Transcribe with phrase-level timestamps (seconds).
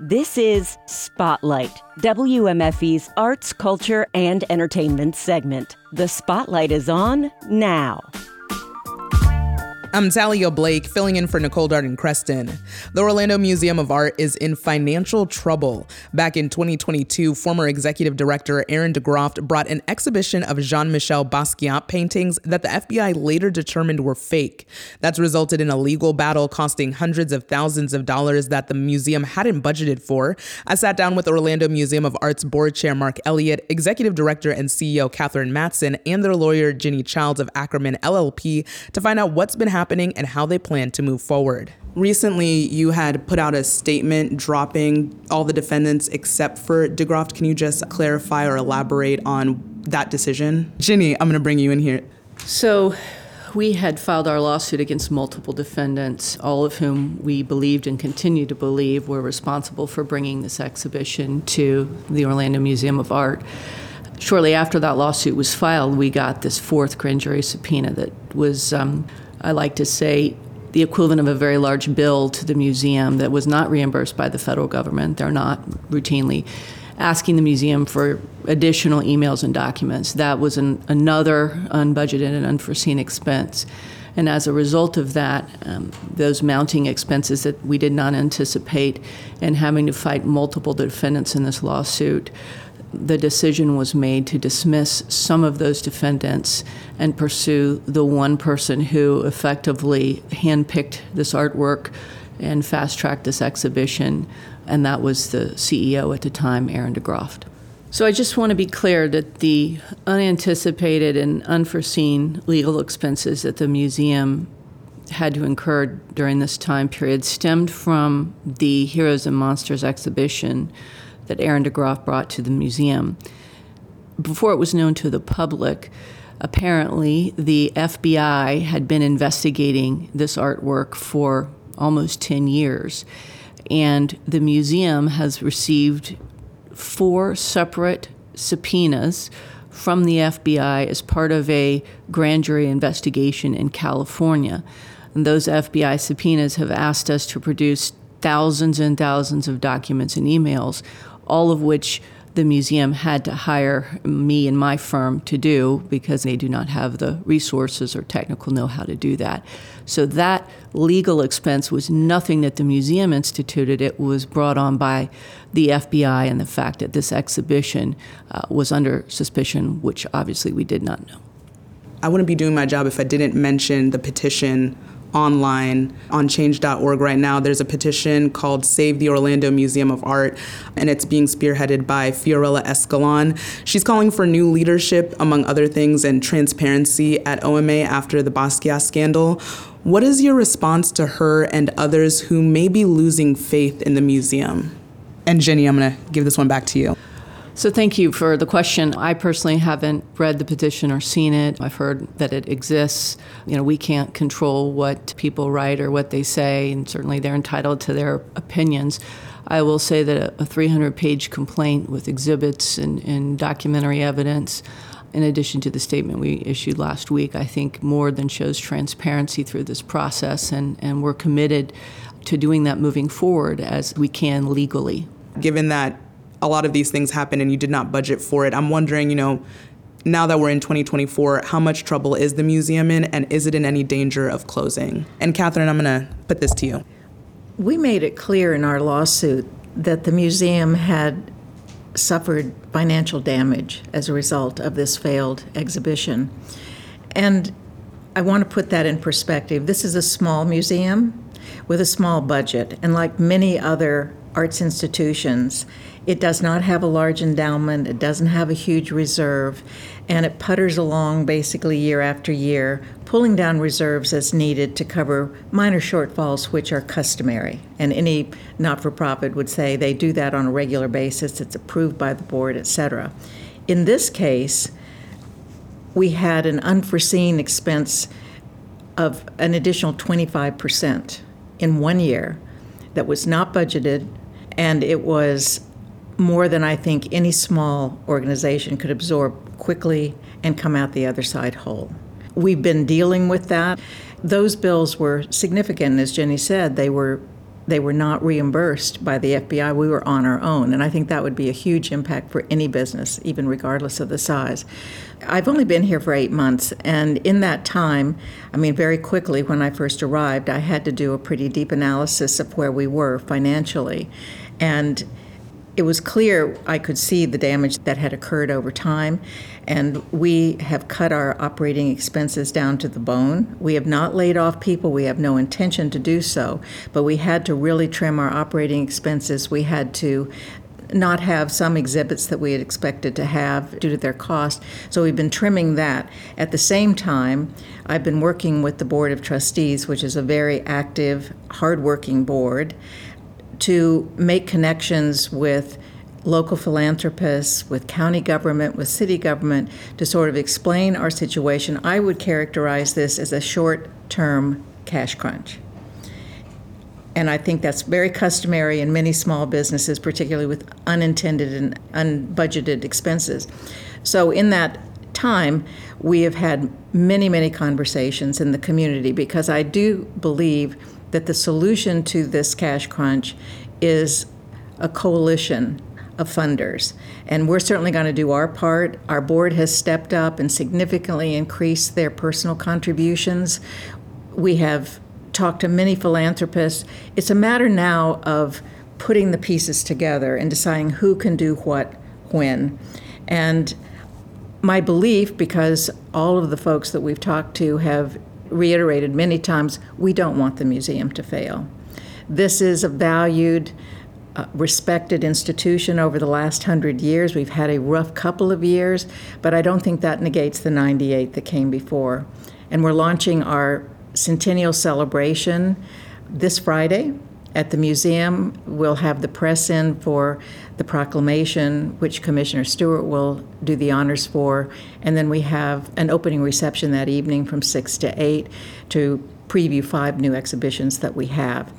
[0.00, 5.76] This is Spotlight, WMFE's arts, culture, and entertainment segment.
[5.92, 8.00] The spotlight is on now.
[9.94, 12.50] I'm Talia Blake, filling in for Nicole Darden Creston.
[12.94, 15.86] The Orlando Museum of Art is in financial trouble.
[16.12, 21.86] Back in 2022, former executive director Aaron DeGroft brought an exhibition of Jean Michel Basquiat
[21.86, 24.66] paintings that the FBI later determined were fake.
[24.98, 29.22] That's resulted in a legal battle costing hundreds of thousands of dollars that the museum
[29.22, 30.36] hadn't budgeted for.
[30.66, 34.68] I sat down with Orlando Museum of Art's board chair Mark Elliott, executive director and
[34.68, 39.54] CEO Cameran Mason, and their lawyer Ginny Childs of Akerman LLP to find out what's
[39.54, 41.70] been happening happening and how they plan to move forward.
[41.94, 47.34] Recently, you had put out a statement dropping all the defendants except for DeGroft.
[47.34, 50.72] Can you just clarify or elaborate on that decision?
[50.78, 52.02] Ginny, I'm going to bring you in here.
[52.46, 52.94] So,
[53.54, 58.46] we had filed our lawsuit against multiple defendants, all of whom we believed and continue
[58.46, 63.42] to believe were responsible for bringing this exhibition to the Orlando Museum of Art.
[64.18, 68.72] Shortly after that lawsuit was filed, we got this fourth grand jury subpoena that was
[68.72, 69.06] um,
[69.44, 70.36] I like to say,
[70.72, 74.28] the equivalent of a very large bill to the museum that was not reimbursed by
[74.28, 75.18] the federal government.
[75.18, 76.44] They're not routinely
[76.98, 80.14] asking the museum for additional emails and documents.
[80.14, 83.66] That was an, another unbudgeted and unforeseen expense.
[84.16, 89.00] And as a result of that, um, those mounting expenses that we did not anticipate
[89.40, 92.30] and having to fight multiple defendants in this lawsuit,
[92.94, 96.64] the decision was made to dismiss some of those defendants
[96.98, 101.92] and pursue the one person who effectively handpicked this artwork
[102.38, 104.26] and fast tracked this exhibition,
[104.66, 107.42] and that was the CEO at the time, Aaron DeGroft.
[107.90, 113.58] So I just want to be clear that the unanticipated and unforeseen legal expenses that
[113.58, 114.48] the museum
[115.10, 120.72] had to incur during this time period stemmed from the Heroes and Monsters exhibition
[121.26, 123.16] that Aaron DeGroft brought to the museum.
[124.20, 125.90] Before it was known to the public,
[126.40, 131.48] apparently the FBI had been investigating this artwork for
[131.78, 133.04] almost 10 years.
[133.70, 136.16] And the museum has received
[136.72, 139.30] four separate subpoenas
[139.70, 144.62] from the FBI as part of a grand jury investigation in California.
[145.14, 150.26] And those FBI subpoenas have asked us to produce thousands and thousands of documents and
[150.26, 150.82] emails
[151.26, 152.00] all of which
[152.34, 156.68] the museum had to hire me and my firm to do because they do not
[156.68, 159.44] have the resources or technical know how to do that.
[159.86, 163.80] So that legal expense was nothing that the museum instituted.
[163.80, 165.10] It was brought on by
[165.52, 167.94] the FBI and the fact that this exhibition
[168.30, 171.18] uh, was under suspicion, which obviously we did not know.
[172.02, 174.76] I wouldn't be doing my job if I didn't mention the petition
[175.14, 177.40] online on change.org right now.
[177.40, 180.36] There's a petition called Save the Orlando Museum of Art,
[180.76, 183.38] and it's being spearheaded by Fiorella Escalon.
[183.64, 188.82] She's calling for new leadership, among other things, and transparency at OMA after the Basquiat
[188.82, 189.40] scandal.
[189.84, 194.00] What is your response to her and others who may be losing faith in the
[194.00, 194.74] museum?
[195.26, 196.96] And Jenny, I'm going to give this one back to you.
[197.56, 198.94] So, thank you for the question.
[198.94, 201.60] I personally haven't read the petition or seen it.
[201.60, 203.16] I've heard that it exists.
[203.46, 207.34] You know, we can't control what people write or what they say, and certainly they're
[207.34, 208.98] entitled to their opinions.
[209.46, 214.64] I will say that a 300 page complaint with exhibits and, and documentary evidence
[215.12, 219.44] in addition to the statement we issued last week, I think more than shows transparency
[219.44, 221.72] through this process, and, and we're committed
[222.24, 225.06] to doing that moving forward as we can legally.
[225.38, 226.00] Given that
[226.44, 228.52] a lot of these things happen and you did not budget for it.
[228.52, 229.42] I'm wondering, you know,
[230.04, 233.54] now that we're in 2024, how much trouble is the museum in and is it
[233.54, 235.06] in any danger of closing?
[235.20, 236.84] And Cameran, I'm going to put this to you.
[237.56, 241.32] We made it clear in our lawsuit that the museum had
[241.94, 246.28] suffered financial damage as a result of this failed exhibition.
[247.12, 247.54] And
[248.14, 249.66] I want to put that in perspective.
[249.66, 251.24] This is a small museum
[251.68, 255.66] with a small budget, and like many other arts institutions,
[256.06, 259.62] it does not have a large endowment, it doesn't have a huge reserve,
[260.08, 265.34] and it putters along basically year after year, pulling down reserves as needed to cover
[265.50, 267.60] minor shortfalls which are customary.
[267.78, 271.54] And any not for profit would say they do that on a regular basis, it's
[271.54, 273.12] approved by the board, et cetera.
[273.66, 274.70] In this case,
[275.94, 278.08] we had an unforeseen expense
[278.96, 281.20] of an additional 25%
[281.58, 282.38] in one year
[282.92, 284.06] that was not budgeted,
[284.52, 285.60] and it was
[286.18, 291.22] more than I think any small organization could absorb quickly and come out the other
[291.22, 291.92] side whole.
[292.34, 293.78] We've been dealing with that.
[294.22, 296.76] Those bills were significant, as Jenny said.
[296.76, 297.20] They were
[297.66, 299.74] they were not reimbursed by the FBI.
[299.74, 300.74] We were on our own.
[300.74, 304.10] And I think that would be a huge impact for any business, even regardless of
[304.10, 304.64] the size.
[305.26, 306.72] I've only been here for eight months.
[306.80, 308.18] And in that time,
[308.52, 311.72] I mean, very quickly when I first arrived, I had to do a pretty deep
[311.72, 314.10] analysis of where we were financially.
[314.60, 315.02] And
[315.76, 319.20] it was clear I could see the damage that had occurred over time,
[319.66, 323.56] and we have cut our operating expenses down to the bone.
[323.58, 326.60] We have not laid off people, we have no intention to do so,
[326.92, 329.50] but we had to really trim our operating expenses.
[329.50, 330.30] We had to
[330.92, 334.62] not have some exhibits that we had expected to have due to their cost.
[334.90, 336.08] So we've been trimming that.
[336.36, 337.52] At the same time,
[337.86, 342.74] I've been working with the Board of Trustees, which is a very active, hardworking board
[343.60, 345.78] to make connections with
[346.24, 351.78] local philanthropists, with county government, with city government to sort of explain our situation.
[351.84, 355.58] I would characterize this as a short term cash crunch.
[357.16, 362.84] And I think that's very customary in many small businesses, particularly with unintended and unbudgeted
[362.84, 363.46] expenses.
[364.02, 364.78] So, in that
[365.14, 365.64] time,
[366.00, 370.76] we have had many, many conversations in the community because I do believe
[371.14, 373.36] that the solution to this cash crunch
[373.80, 374.26] is
[374.80, 375.80] a coalition
[376.18, 376.92] of funders.
[377.28, 378.98] And we're certainly going to do our part.
[379.08, 383.60] Our board has stepped up and significantly increased their personal contributions.
[384.32, 384.98] We have
[385.32, 386.84] talked to many philanthropists.
[387.14, 388.60] It's a matter now of
[388.98, 391.92] putting the pieces together and deciding who can do what
[392.32, 392.76] when.
[393.28, 393.72] And
[394.62, 398.18] my belief, because all of the folks that we've talked to have
[398.54, 401.68] reiterated many times we don't want the museum to fail.
[402.28, 403.72] This is a valued,
[404.36, 407.34] uh, respected institution over the last hundred years.
[407.34, 409.06] We've had a rough couple of years,
[409.42, 412.26] but I don't think that negates the 98 that came before.
[412.70, 415.76] And we're launching our centennial celebration
[416.30, 417.12] this Friday
[417.54, 418.52] at the museum.
[418.66, 420.40] We'll have the press in for
[420.76, 424.68] the proclamation, which Commissioner Stewart will do the honors for.
[425.02, 428.48] And then we have an opening reception that evening from 6 to 8
[428.90, 431.72] to preview five new exhibitions that we have.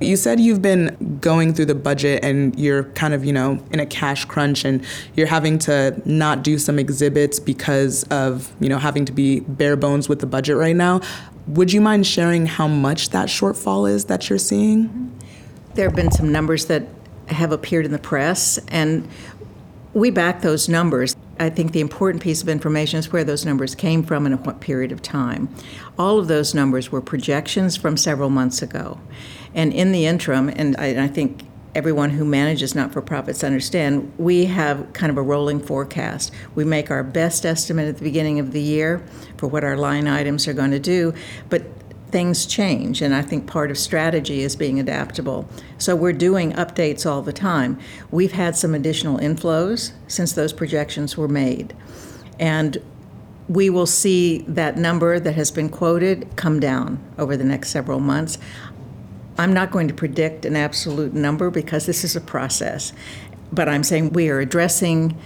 [0.00, 3.78] You said you've been going through the budget and you're kind of, you know, in
[3.78, 4.84] a cash crunch and
[5.14, 9.76] you're having to not do some exhibits because of, you know, having to be bare
[9.76, 11.00] bones with the budget right now.
[11.46, 14.88] Would you mind sharing how much that shortfall is that you're seeing?
[14.88, 15.08] Mm-hmm.
[15.74, 16.86] There have been some numbers that
[17.28, 19.08] have appeared in the press, and
[19.94, 21.16] we back those numbers.
[21.40, 24.46] I think the important piece of information is where those numbers came from and at
[24.46, 25.48] what period of time.
[25.98, 29.00] All of those numbers were projections from several months ago.
[29.54, 31.42] And in the interim, and I, and I think
[31.74, 36.32] everyone who manages not for profits understand, we have kind of a rolling forecast.
[36.54, 39.04] We make our best estimate at the beginning of the year
[39.38, 41.14] for what our line items are going to do,
[41.48, 41.62] but
[42.10, 45.48] things change, and I think part of strategy is being adaptable.
[45.78, 47.78] So we're doing updates all the time.
[48.10, 51.74] We've had some additional inflows since those projections were made.
[52.38, 52.82] And
[53.48, 57.98] we will see that number that has been quoted come down over the next several
[57.98, 58.38] months.
[59.38, 62.92] I'm not going to predict an absolute number because this is a process,
[63.52, 65.18] but I'm saying we are addressing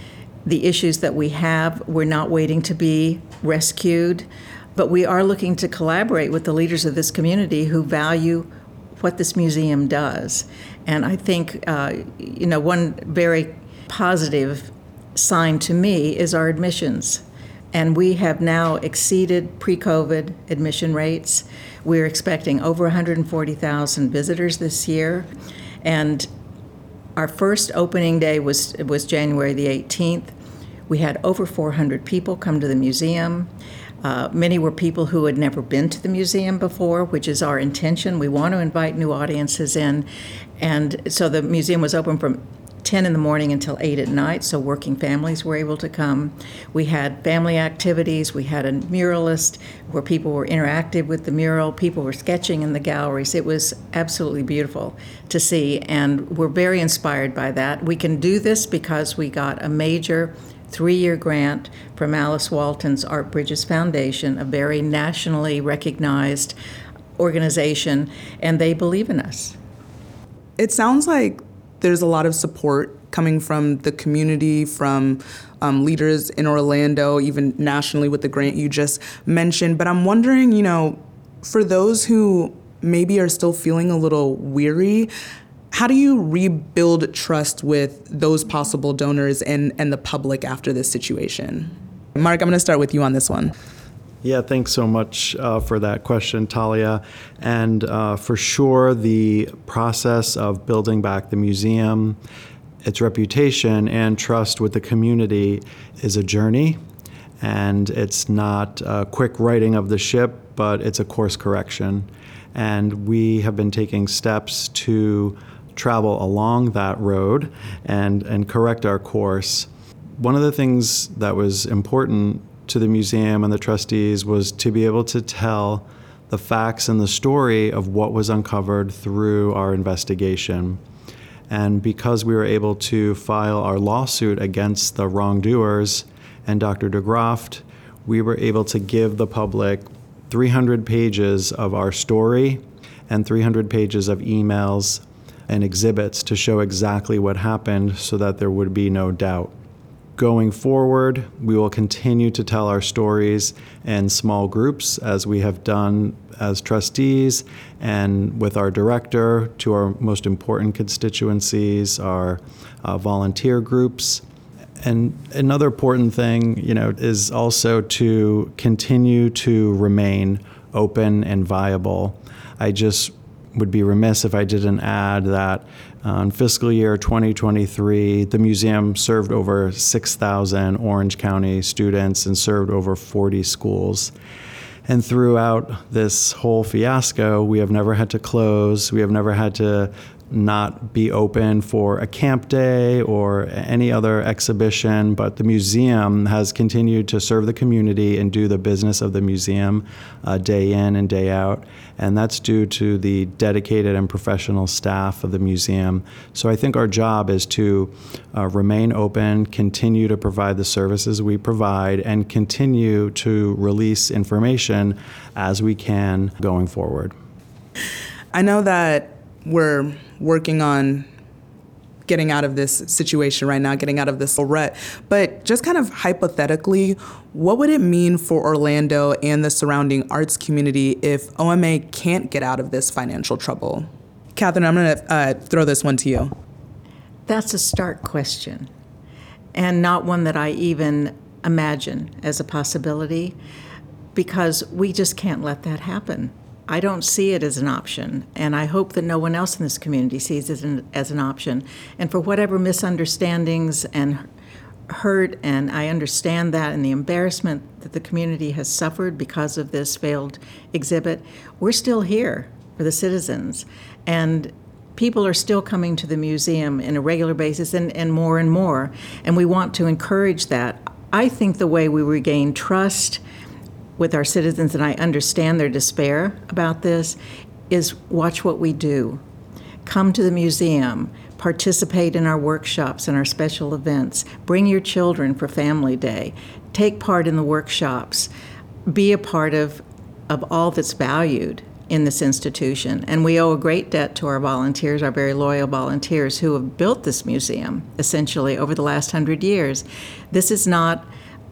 [0.45, 1.87] the issues that we have.
[1.89, 4.25] We're not waiting to be rescued,
[4.77, 8.51] but we are looking to collaborate with the leaders of this community who value
[9.01, 10.45] what this museum does.
[10.87, 13.55] And I think, uh, you know, one very
[13.89, 14.71] positive
[15.15, 17.23] sign to me is our admissions.
[17.77, 21.45] And we have now exceeded pre COVID admission rates.
[21.85, 25.27] We're expecting over 140,000 visitors this year.
[25.83, 26.27] And
[27.19, 30.29] our first opening day was, was January the 18th.
[30.89, 33.47] We had over 400 people come to the museum.
[34.03, 37.59] Uh, many were people who had never been to the museum before, which is our
[37.59, 38.19] intention.
[38.19, 40.07] We want to invite new audiences in.
[40.63, 42.41] And so the museum was open from
[42.87, 46.33] 10 in the morning until 8 at night, so working families were able to come.
[46.73, 48.33] We had family activities.
[48.33, 49.59] We had a muralist
[49.91, 51.73] where people were interactive with the mural.
[51.73, 53.35] People were sketching in the galleries.
[53.35, 54.97] It was absolutely beautiful
[55.31, 57.83] to see, and we're very inspired by that.
[57.83, 60.33] We can do this because we got a major
[60.69, 66.55] three year grant from Alice Walton's Art Bridges Foundation, a very nationally recognized
[67.19, 68.09] organization,
[68.41, 69.57] and they believe in us.
[70.57, 71.41] It sounds like
[71.81, 75.21] there's a lot of support coming from the community, from
[75.63, 79.79] um, leaders in Orlando, even nationally with the grant you just mentioned.
[79.79, 80.99] But I'm wondering, you know,
[81.43, 85.09] for those who maybe are still feeling a little weary,
[85.73, 90.91] how do you rebuild trust with those possible donors and, and the public after this
[90.91, 91.71] situation?
[92.15, 93.53] Mark, I'm going to start with you on this one.
[94.27, 97.01] Yeah, thanks so much uh, for that question, Talia.
[97.39, 102.17] And uh, for sure, the process of building back the museum,
[102.85, 105.63] its reputation, and trust with the community
[106.03, 106.77] is a journey.
[107.41, 112.11] And it's not a quick righting of the ship, but it's a course correction.
[112.53, 115.39] And we have been taking steps to
[115.77, 117.53] travel along that road
[117.85, 119.69] and, and correct our course.
[120.19, 124.71] One of the things that was important to the museum and the trustees was to
[124.71, 125.87] be able to tell
[126.29, 130.79] the facts and the story of what was uncovered through our investigation.
[131.49, 136.05] And because we were able to file our lawsuit against the wrongdoers
[136.47, 136.91] and Dr.
[136.91, 137.63] DeGroft,
[138.07, 139.81] we were able to give the public
[140.31, 142.61] 300 pages of our story
[143.09, 145.01] and 300 pages of emails
[145.49, 149.53] and exhibits to show exactly what happened so that there would be no doubt.
[150.17, 153.53] Going forward, we will continue to tell our stories
[153.85, 157.45] in small groups as we have done as trustees
[157.81, 162.41] and with our director to our most important constituencies, our
[162.83, 164.23] uh, volunteer groups.
[164.87, 170.41] And another important thing, you know, is also to continue to remain
[170.73, 172.19] open and viable.
[172.59, 173.11] I just
[173.57, 175.65] would be remiss if I didn't add that
[176.05, 182.71] uh, in fiscal year 2023, the museum served over 6,000 Orange County students and served
[182.71, 184.13] over 40 schools.
[184.89, 188.93] And throughout this whole fiasco, we have never had to close.
[188.93, 189.93] We have never had to
[190.31, 196.53] not be open for a camp day or any other exhibition, but the museum has
[196.53, 199.87] continued to serve the community and do the business of the museum
[200.25, 201.65] uh, day in and day out.
[201.99, 206.03] And that's due to the dedicated and professional staff of the museum.
[206.33, 207.93] So I think our job is to
[208.37, 214.99] uh, remain open, continue to provide the services we provide, and continue to release information
[215.37, 217.13] as we can going forward.
[218.35, 219.16] I know that
[219.47, 221.05] we're working on
[222.07, 224.77] getting out of this situation right now, getting out of this rut.
[225.09, 226.93] But just kind of hypothetically,
[227.33, 232.43] what would it mean for Orlando and the surrounding arts community if OMA can't get
[232.43, 233.87] out of this financial trouble?
[234.35, 236.37] Cameran, I'm going to uh, throw this one to you.
[237.27, 238.69] That's a stark question,
[239.55, 243.35] and not one that I even imagine as a possibility,
[244.15, 246.31] because we just can't let that happen.
[246.69, 249.65] I don't see it as an option, and I hope that no one else in
[249.65, 251.65] this community sees it as an option.
[251.99, 254.29] And for whatever misunderstandings and
[254.91, 259.71] hurt, and I understand that, and the embarrassment that the community has suffered because of
[259.71, 260.41] this failed
[260.73, 261.23] exhibit,
[261.61, 263.65] we're still here for the citizens.
[264.07, 264.53] And
[264.97, 268.51] people are still coming to the museum in a regular basis and, and more and
[268.51, 268.91] more.
[269.25, 270.81] And we want to encourage that.
[271.13, 273.21] I think the way we regain trust
[273.99, 277.17] with our citizens, and I understand their despair about this,
[277.71, 279.19] is watch what we do.
[279.85, 285.35] Come to the museum, participate in our workshops and our special events, bring your children
[285.35, 286.35] for Family Day,
[286.73, 288.29] take part in the workshops,
[288.93, 289.83] be a part of,
[290.29, 293.05] of all that's valued in this institution.
[293.07, 296.77] And we owe a great debt to our volunteers, our very loyal volunteers who have
[296.77, 299.85] built this museum essentially over the last hundred years.
[300.33, 301.07] This is not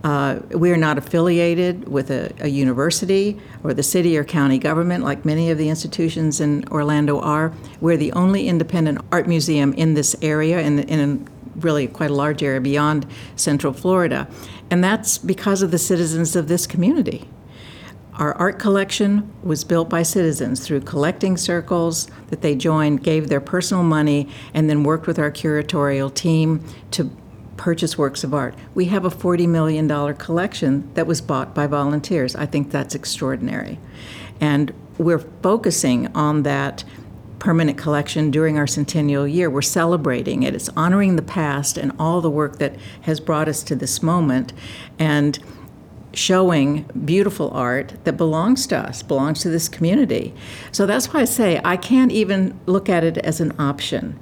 [0.05, 5.03] uh, we are not affiliated with a, a, university or the city or county government
[5.03, 7.55] like many of the institutions in Orlando are.
[7.81, 12.15] We're the only independent art museum in this area and in, in really quite a
[12.15, 13.07] large area beyond
[13.37, 14.29] Central Florida.
[14.71, 17.27] And that's because of the citizens of this community.
[18.17, 23.41] Our art collection was built by citizens through collecting circles that they joined, gave their
[23.41, 27.11] personal money, and then worked with our curatorial team to
[27.57, 28.55] purchase works of art.
[28.75, 32.35] We have a $40 million collection that was bought by volunteers.
[32.37, 33.79] I think that's extraordinary.
[34.41, 36.85] And we're focusing on that
[37.39, 39.51] permanent collection during our centennial year.
[39.51, 40.55] We're celebrating it.
[40.55, 44.53] It's honoring the past and all the work that has brought us to this moment
[44.99, 45.39] and
[46.15, 50.33] showing beautiful art that belongs to us, belongs to this community.
[50.73, 54.19] So that's why I say I can't even look at it as an option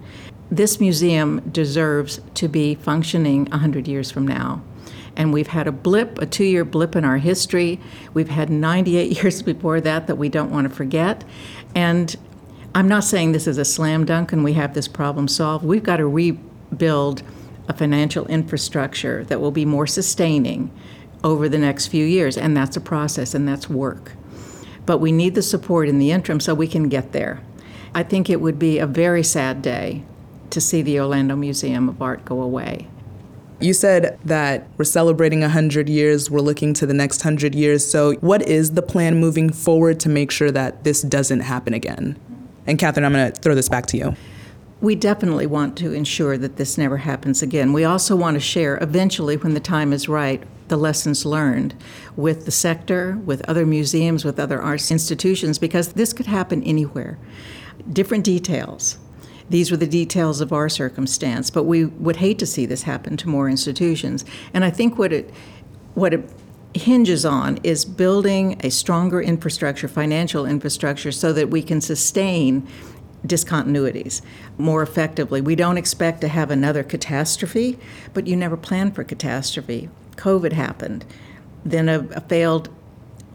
[0.52, 4.62] this museum deserves to be functioning 100 years from now.
[5.16, 7.80] And we've had a blip, a two year blip in our history.
[8.12, 11.24] We've had 98 years before that that we don't want to forget.
[11.74, 12.14] And
[12.74, 15.64] I'm not saying this is a slam dunk and we have this problem solved.
[15.64, 17.22] We've got to rebuild
[17.66, 20.70] a financial infrastructure that will be more sustaining
[21.24, 22.36] over the next few years.
[22.36, 24.12] And that's a process and that's work.
[24.84, 27.40] But we need the support in the interim so we can get there.
[27.94, 30.04] I think it would be a very sad day
[30.52, 32.88] to see the Orlando Museum of Art go away.
[33.60, 37.88] You said that we're celebrating 100 years, we're looking to the next 100 years.
[37.88, 42.18] So, what is the plan moving forward to make sure that this doesn't happen again?
[42.66, 44.16] And Cameran, I'm going to throw this back to you.
[44.80, 47.72] We definitely want to ensure that this never happens again.
[47.72, 51.74] We also want to share, eventually, when the time is right, the lessons learned
[52.16, 57.16] with the sector, with other museums, with other arts institutions, because this could happen anywhere.
[57.92, 58.98] Different details.
[59.52, 63.18] These were the details of our circumstance, but we would hate to see this happen
[63.18, 64.24] to more institutions.
[64.54, 65.30] And I think what it
[65.92, 66.26] what it
[66.72, 72.66] hinges on is building a stronger infrastructure, financial infrastructure, so that we can sustain
[73.26, 74.22] discontinuities
[74.56, 75.42] more effectively.
[75.42, 77.78] We don't expect to have another catastrophe,
[78.14, 79.90] but you never plan for catastrophe.
[80.16, 81.04] COVID happened,
[81.62, 82.70] then a, a failed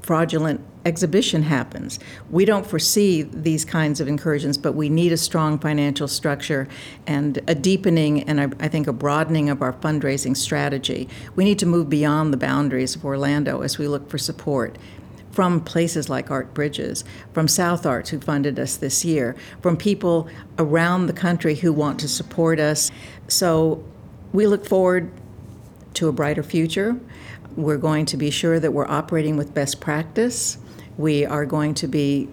[0.02, 2.00] fraudulent exhibition happens.
[2.32, 6.68] We don't foresee these kinds of incursions, but we need a strong financial structure
[7.06, 11.10] and a deepening and a, I think a broadening of our fundraising strategy.
[11.36, 14.78] We need to move beyond the boundaries of Orlando as we look for support
[15.32, 20.28] from places like Art Bridges, from South Arts, who funded us this year, from people
[20.58, 22.90] around the country who want to support us.
[23.28, 23.84] So
[24.34, 25.12] we look forward
[25.96, 26.98] to a brighter future.
[27.56, 30.58] We're going to be sure that we're operating with best practice.
[30.98, 32.28] We are going to be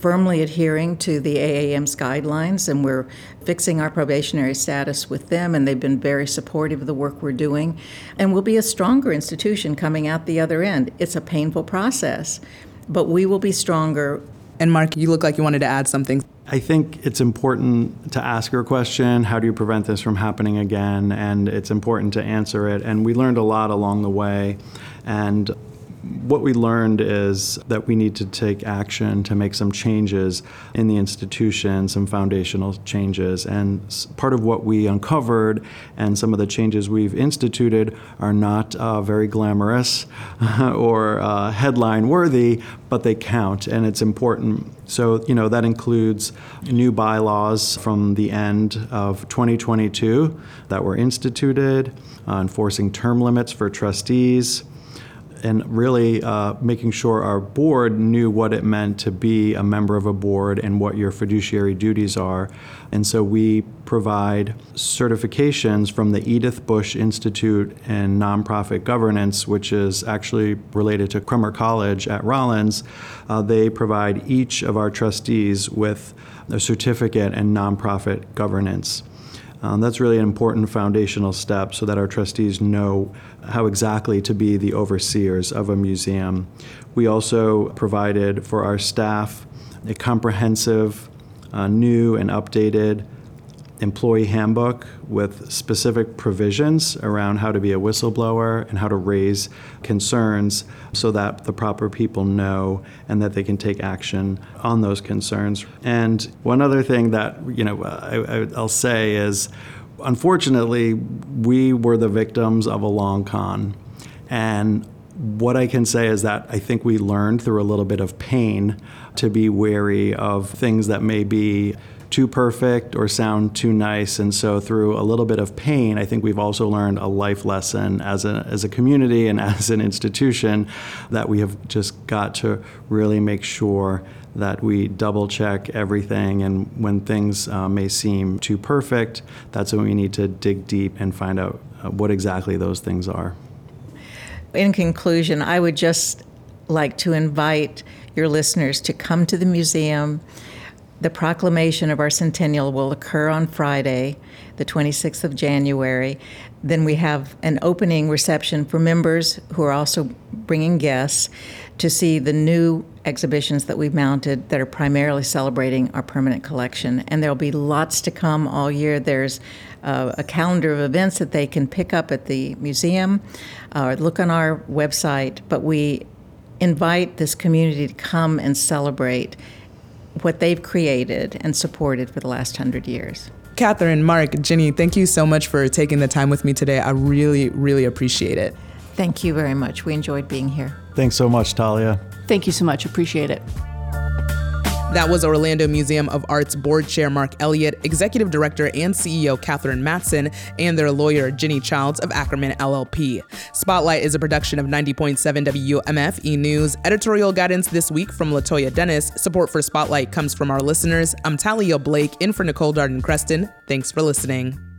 [0.00, 3.06] firmly adhering to the AAM's guidelines, and we're
[3.44, 7.32] fixing our probationary status with them, and they've been very supportive of the work we're
[7.32, 7.78] doing.
[8.18, 10.90] And we'll be a stronger institution coming out the other end.
[10.98, 12.40] It's a painful process,
[12.88, 14.22] but we will be stronger.
[14.58, 16.24] And Mark, you look like you wanted to add something.
[16.46, 20.58] I think it's important to ask your question how do you prevent this from happening
[20.58, 21.12] again?
[21.12, 22.82] And it's important to answer it.
[22.82, 24.56] And we learned a lot along the way.
[25.04, 25.50] And
[26.02, 30.42] what we learned is that we need to take action to make some changes
[30.74, 33.44] in the institution, some foundational changes.
[33.44, 33.80] And
[34.16, 35.62] part of what we uncovered
[35.98, 40.06] and some of the changes we've instituted are not uh, very glamorous
[40.60, 44.72] or uh, headline worthy, but they count and it's important.
[44.88, 51.92] So, you know, that includes new bylaws from the end of 2022 that were instituted,
[52.26, 54.64] uh, enforcing term limits for trustees
[55.44, 59.96] and really uh, making sure our board knew what it meant to be a member
[59.96, 62.50] of a board and what your fiduciary duties are.
[62.92, 70.02] And so we provide certifications from the Edyth Bush Institute in Nonprofit Governance, which is
[70.04, 72.82] actually related to Crummer College at Rollins.
[73.28, 76.14] Uh, they provide each of our trustees with
[76.50, 79.02] a certificate in nonprofit governance.
[79.62, 83.12] Um, that's really an important foundational step so that our trustees know
[83.44, 86.48] how exactly to be the overseers of a museum.
[86.94, 89.46] We also provided for our staff
[89.86, 91.08] a comprehensive,
[91.52, 93.04] uh, new, and updated
[93.80, 99.48] employee handbook with specific provisions around how to be a whistleblower and how to raise
[99.82, 105.00] concerns so that the proper people know and that they can take action on those
[105.00, 105.64] concerns.
[105.82, 109.48] And one other thing that you know I, I'll say is
[110.02, 113.76] unfortunately we were the victims of a long con
[114.28, 114.86] and
[115.20, 118.18] what I can say is that I think we learned through a little bit of
[118.18, 118.80] pain
[119.16, 121.74] to be wary of things that may be
[122.10, 124.18] too perfect or sound too nice.
[124.18, 127.44] And so, through a little bit of pain, I think we've also learned a life
[127.44, 130.68] lesson as a, as a community and as an institution
[131.10, 134.02] that we have just got to really make sure
[134.36, 136.42] that we double check everything.
[136.42, 141.00] And when things uh, may seem too perfect, that's when we need to dig deep
[141.00, 143.34] and find out uh, what exactly those things are.
[144.54, 146.24] In conclusion, I would just
[146.68, 147.82] like to invite
[148.16, 150.20] your listeners to come to the museum
[151.00, 154.16] the proclamation of our centennial will occur on Friday,
[154.56, 156.18] the 26th of January.
[156.62, 161.30] Then we have an opening reception for members who are also bringing guests
[161.78, 167.00] to see the new exhibitions that we've mounted that are primarily celebrating our permanent collection.
[167.08, 169.00] And there'll be lots to come all year.
[169.00, 169.40] There's
[169.82, 173.22] uh, a calendar of events that they can pick up at the museum
[173.74, 175.40] or look on our website.
[175.48, 176.06] But we
[176.60, 179.36] invite this community to come and celebrate
[180.22, 183.30] what they've created and supported for the last hundred years.
[183.56, 186.80] Cameran, Mark, Ginny, thank you so much for taking the time with me today.
[186.80, 188.56] I really, really appreciate it.
[188.94, 189.84] Thank you very much.
[189.84, 190.76] We enjoyed being here.
[190.94, 192.00] Thanks so much, Talia.
[192.26, 192.84] Thank you so much.
[192.84, 193.42] Appreciate it.
[194.92, 199.82] That was Orlando Museum of Art's board chair Mark Elliott, executive director and CEO Cameran
[199.82, 203.22] Mason, and their lawyer Ginny Childs of Akerman LLP.
[203.54, 206.76] Spotlight is a production of 90.7 WMF E News.
[206.84, 209.12] Editorial guidance this week from Latoya Dennis.
[209.14, 211.14] Support for Spotlight comes from our listeners.
[211.24, 213.48] I'm Talia Blake in for Nicole Darden Creston.
[213.68, 214.69] Thanks for listening.